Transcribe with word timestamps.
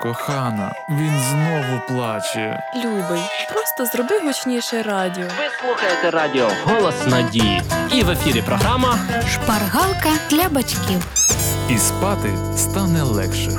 Кохана, 0.00 0.72
він 0.90 1.20
знову 1.30 1.80
плаче. 1.88 2.62
Любий, 2.76 3.22
просто 3.52 3.86
зроби 3.86 4.18
гучніше 4.18 4.82
радіо. 4.82 5.24
Ви 5.24 5.44
слухаєте 5.60 6.10
радіо 6.10 6.48
Голос 6.64 7.06
Надії. 7.06 7.62
І 7.92 8.02
в 8.02 8.10
ефірі 8.10 8.42
програма 8.42 8.98
Шпаргалка 9.32 10.10
для 10.30 10.48
батьків. 10.48 11.06
І 11.70 11.78
спати 11.78 12.30
стане 12.56 13.02
легше. 13.02 13.50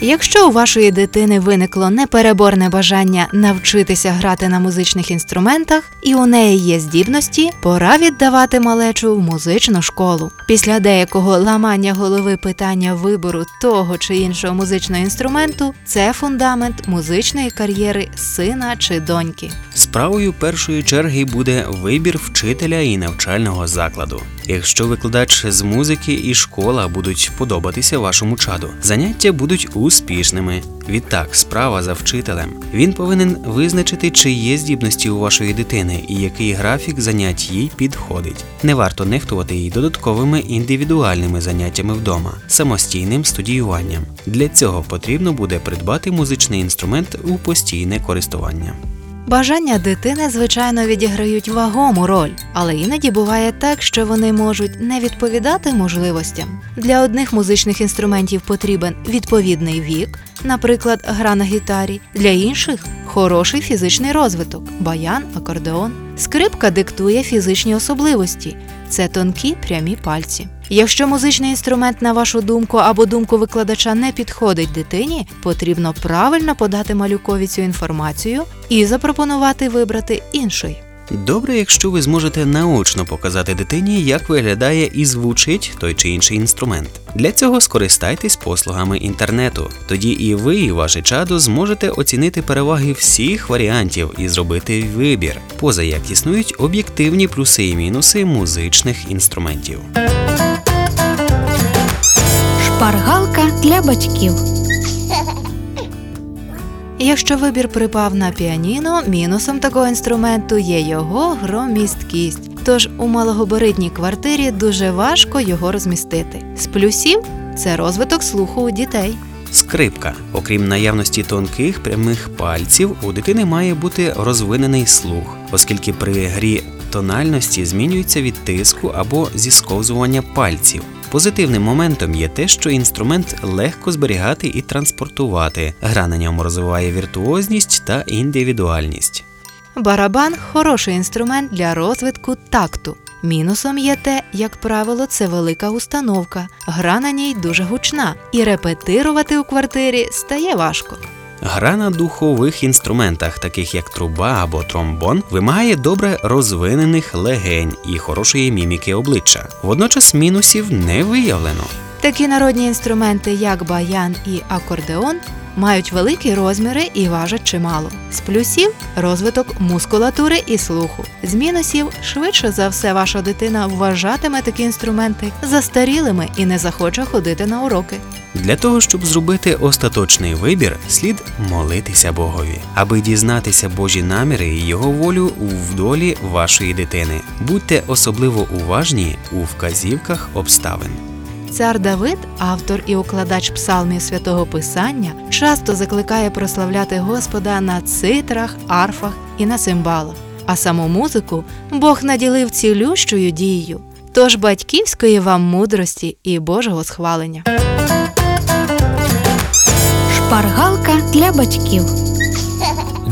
Якщо 0.00 0.48
у 0.48 0.52
вашої 0.52 0.90
дитини 0.90 1.40
виникло 1.40 1.90
непереборне 1.90 2.68
бажання 2.68 3.28
навчитися 3.32 4.10
грати 4.10 4.48
на 4.48 4.60
музичних 4.60 5.10
інструментах, 5.10 5.82
і 6.02 6.14
у 6.14 6.26
неї 6.26 6.58
є 6.58 6.80
здібності, 6.80 7.50
пора 7.62 7.96
віддавати 7.98 8.60
малечу 8.60 9.16
в 9.16 9.18
музичну 9.18 9.82
школу. 9.82 10.30
Після 10.48 10.80
деякого 10.80 11.38
ламання 11.38 11.94
голови 11.94 12.36
питання 12.36 12.94
вибору 12.94 13.44
того 13.60 13.98
чи 13.98 14.16
іншого 14.16 14.54
музичного 14.54 15.02
інструменту 15.02 15.74
це 15.84 16.12
фундамент 16.12 16.88
музичної 16.88 17.50
кар'єри 17.50 18.08
сина 18.16 18.76
чи 18.78 19.00
доньки. 19.00 19.50
Справою 19.74 20.32
першої 20.32 20.82
черги 20.82 21.24
буде 21.24 21.64
вибір 21.68 22.18
вчителя 22.18 22.80
і 22.80 22.96
навчального 22.96 23.66
закладу. 23.66 24.22
Якщо 24.48 24.86
викладач 24.86 25.46
з 25.46 25.62
музики 25.62 26.20
і 26.24 26.34
школа 26.34 26.88
будуть 26.88 27.30
подобатися 27.38 27.98
вашому 27.98 28.36
чаду, 28.36 28.68
заняття 28.82 29.32
будуть 29.32 29.68
успішними. 29.74 30.62
Відтак, 30.88 31.34
справа 31.34 31.82
за 31.82 31.92
вчителем. 31.92 32.50
Він 32.74 32.92
повинен 32.92 33.36
визначити, 33.46 34.10
чи 34.10 34.30
є 34.30 34.58
здібності 34.58 35.10
у 35.10 35.18
вашої 35.18 35.54
дитини 35.54 36.04
і 36.08 36.14
який 36.14 36.52
графік 36.52 37.00
занять 37.00 37.50
їй 37.50 37.70
підходить. 37.76 38.44
Не 38.62 38.74
варто 38.74 39.04
нехтувати 39.04 39.56
їй 39.56 39.70
додатковими 39.70 40.40
індивідуальними 40.40 41.40
заняттями 41.40 41.94
вдома, 41.94 42.32
самостійним 42.48 43.24
студіюванням. 43.24 44.02
Для 44.26 44.48
цього 44.48 44.82
потрібно 44.82 45.32
буде 45.32 45.58
придбати 45.58 46.10
музичний 46.10 46.60
інструмент 46.60 47.18
у 47.24 47.34
постійне 47.34 48.00
користування. 48.00 48.72
Бажання 49.26 49.78
дитини, 49.78 50.30
звичайно, 50.30 50.86
відіграють 50.86 51.48
вагому 51.48 52.06
роль, 52.06 52.30
але 52.52 52.76
іноді 52.76 53.10
буває 53.10 53.52
так, 53.52 53.82
що 53.82 54.06
вони 54.06 54.32
можуть 54.32 54.80
не 54.80 55.00
відповідати 55.00 55.72
можливостям. 55.72 56.60
Для 56.76 57.02
одних 57.02 57.32
музичних 57.32 57.80
інструментів 57.80 58.40
потрібен 58.40 58.94
відповідний 59.08 59.80
вік, 59.80 60.18
наприклад, 60.44 61.04
гра 61.06 61.34
на 61.34 61.44
гітарі, 61.44 62.00
для 62.14 62.28
інших 62.28 62.86
хороший 63.04 63.60
фізичний 63.60 64.12
розвиток, 64.12 64.62
баян, 64.80 65.22
акордеон. 65.36 65.92
Скрипка 66.16 66.70
диктує 66.70 67.22
фізичні 67.22 67.74
особливості. 67.74 68.56
Це 68.88 69.08
тонкі 69.08 69.56
прямі 69.66 69.96
пальці. 70.04 70.48
Якщо 70.68 71.08
музичний 71.08 71.50
інструмент, 71.50 72.02
на 72.02 72.12
вашу 72.12 72.40
думку 72.40 72.76
або 72.76 73.06
думку 73.06 73.38
викладача 73.38 73.94
не 73.94 74.12
підходить 74.12 74.72
дитині, 74.72 75.28
потрібно 75.42 75.94
правильно 76.02 76.54
подати 76.54 76.94
малюкові 76.94 77.46
цю 77.46 77.62
інформацію 77.62 78.42
і 78.68 78.86
запропонувати 78.86 79.68
вибрати 79.68 80.22
інший. 80.32 80.76
Добре, 81.10 81.58
якщо 81.58 81.90
ви 81.90 82.02
зможете 82.02 82.46
наочно 82.46 83.04
показати 83.04 83.54
дитині, 83.54 84.02
як 84.02 84.28
виглядає 84.28 84.90
і 84.94 85.04
звучить 85.04 85.72
той 85.78 85.94
чи 85.94 86.08
інший 86.08 86.36
інструмент. 86.36 86.88
Для 87.14 87.32
цього 87.32 87.60
скористайтесь 87.60 88.36
послугами 88.36 88.98
інтернету. 88.98 89.70
Тоді 89.88 90.10
і 90.10 90.34
ви, 90.34 90.56
і 90.56 90.72
ваше 90.72 91.02
чадо 91.02 91.38
зможете 91.38 91.88
оцінити 91.88 92.42
переваги 92.42 92.92
всіх 92.92 93.48
варіантів 93.48 94.10
і 94.18 94.28
зробити 94.28 94.86
вибір, 94.96 95.40
поза 95.60 95.82
як 95.82 96.10
існують 96.10 96.54
об'єктивні 96.58 97.28
плюси 97.28 97.66
і 97.66 97.76
мінуси 97.76 98.24
музичних 98.24 99.10
інструментів. 99.10 99.78
Шпаргалка 102.76 103.42
для 103.62 103.82
батьків. 103.82 104.32
Якщо 106.98 107.36
вибір 107.36 107.68
припав 107.68 108.14
на 108.14 108.30
піаніно, 108.30 109.02
мінусом 109.06 109.60
такого 109.60 109.86
інструменту 109.86 110.58
є 110.58 110.80
його 110.80 111.38
громісткість. 111.42 112.50
Тож 112.64 112.88
у 112.98 113.06
малогабаритній 113.06 113.90
квартирі 113.90 114.50
дуже 114.50 114.90
важко 114.90 115.40
його 115.40 115.72
розмістити. 115.72 116.42
З 116.56 116.66
плюсів 116.66 117.18
це 117.56 117.76
розвиток 117.76 118.22
слуху 118.22 118.60
у 118.60 118.70
дітей. 118.70 119.16
Скрипка. 119.52 120.14
Окрім 120.32 120.68
наявності 120.68 121.22
тонких 121.22 121.82
прямих 121.82 122.28
пальців, 122.36 122.96
у 123.02 123.12
дитини 123.12 123.44
має 123.44 123.74
бути 123.74 124.14
розвинений 124.18 124.86
слух, 124.86 125.36
оскільки 125.52 125.92
при 125.92 126.26
грі 126.26 126.62
тональності 126.90 127.64
змінюється 127.64 128.22
від 128.22 128.34
тиску 128.34 128.88
або 128.88 129.28
зісковзування 129.34 130.22
пальців. 130.22 130.82
Позитивним 131.10 131.62
моментом 131.62 132.14
є 132.14 132.28
те, 132.28 132.48
що 132.48 132.70
інструмент 132.70 133.36
легко 133.42 133.92
зберігати 133.92 134.48
і 134.48 134.62
транспортувати. 134.62 135.74
Гра 135.80 136.06
на 136.06 136.18
ньому 136.18 136.42
розвиває 136.42 136.92
віртуозність 136.92 137.82
та 137.84 138.04
індивідуальність. 138.06 139.24
Барабан 139.76 140.34
хороший 140.52 140.94
інструмент 140.94 141.52
для 141.52 141.74
розвитку 141.74 142.36
такту. 142.50 142.96
Мінусом 143.22 143.78
є 143.78 143.96
те, 143.96 144.22
як 144.32 144.56
правило, 144.56 145.06
це 145.06 145.26
велика 145.26 145.70
установка. 145.70 146.48
Гра 146.66 147.00
на 147.00 147.12
ній 147.12 147.36
дуже 147.42 147.62
гучна, 147.62 148.14
і 148.32 148.44
репетирувати 148.44 149.38
у 149.38 149.44
квартирі 149.44 150.08
стає 150.12 150.54
важко. 150.54 150.96
Гра 151.40 151.76
на 151.76 151.90
духових 151.90 152.62
інструментах, 152.62 153.38
таких 153.38 153.74
як 153.74 153.90
труба 153.90 154.38
або 154.42 154.62
тромбон, 154.62 155.22
вимагає 155.30 155.76
добре 155.76 156.18
розвинених 156.22 157.14
легень 157.14 157.72
і 157.88 157.98
хорошої 157.98 158.52
міміки 158.52 158.94
обличчя. 158.94 159.48
Водночас 159.62 160.14
мінусів 160.14 160.72
не 160.72 161.04
виявлено. 161.04 161.64
Такі 162.00 162.28
народні 162.28 162.66
інструменти, 162.66 163.32
як 163.32 163.64
баян 163.64 164.16
і 164.26 164.40
акордеон, 164.48 165.16
мають 165.56 165.92
великі 165.92 166.34
розміри 166.34 166.90
і 166.94 167.08
важать 167.08 167.44
чимало. 167.44 167.90
З 168.12 168.20
плюсів 168.20 168.70
розвиток 168.96 169.60
мускулатури 169.60 170.42
і 170.46 170.58
слуху. 170.58 171.04
З 171.22 171.34
мінусів 171.34 171.86
швидше 172.02 172.52
за 172.52 172.68
все 172.68 172.92
ваша 172.92 173.22
дитина 173.22 173.66
вважатиме 173.66 174.42
такі 174.42 174.62
інструменти 174.62 175.32
застарілими 175.42 176.28
і 176.36 176.46
не 176.46 176.58
захоче 176.58 177.04
ходити 177.04 177.46
на 177.46 177.62
уроки. 177.62 177.96
Для 178.34 178.56
того, 178.56 178.80
щоб 178.80 179.06
зробити 179.06 179.54
остаточний 179.54 180.34
вибір, 180.34 180.76
слід 180.88 181.22
молитися 181.50 182.12
Богові, 182.12 182.60
аби 182.74 183.00
дізнатися 183.00 183.68
Божі 183.68 184.02
наміри 184.02 184.48
і 184.48 184.66
його 184.66 184.90
волю 184.90 185.32
в 185.40 185.74
долі 185.74 186.16
вашої 186.22 186.74
дитини. 186.74 187.20
Будьте 187.40 187.82
особливо 187.86 188.46
уважні 188.60 189.16
у 189.32 189.36
вказівках 189.36 190.30
обставин. 190.34 191.15
Цар 191.50 191.78
Давид, 191.78 192.18
автор 192.38 192.82
і 192.86 192.96
укладач 192.96 193.50
псалмів 193.50 194.02
святого 194.02 194.46
Писання, 194.46 195.12
часто 195.30 195.74
закликає 195.74 196.30
прославляти 196.30 196.98
Господа 196.98 197.60
на 197.60 197.80
цитрах, 197.80 198.56
арфах 198.68 199.12
і 199.38 199.46
на 199.46 199.58
цимбалах. 199.58 200.14
А 200.46 200.56
саму 200.56 200.88
музику 200.88 201.44
Бог 201.70 202.04
наділив 202.04 202.50
цілющою 202.50 203.30
дією. 203.30 203.80
Тож 204.12 204.36
батьківської 204.36 205.20
вам 205.20 205.42
мудрості 205.42 206.16
і 206.22 206.38
Божого 206.38 206.84
схвалення. 206.84 207.42
Шпаргалка 210.16 210.92
для 211.12 211.32
батьків. 211.32 212.05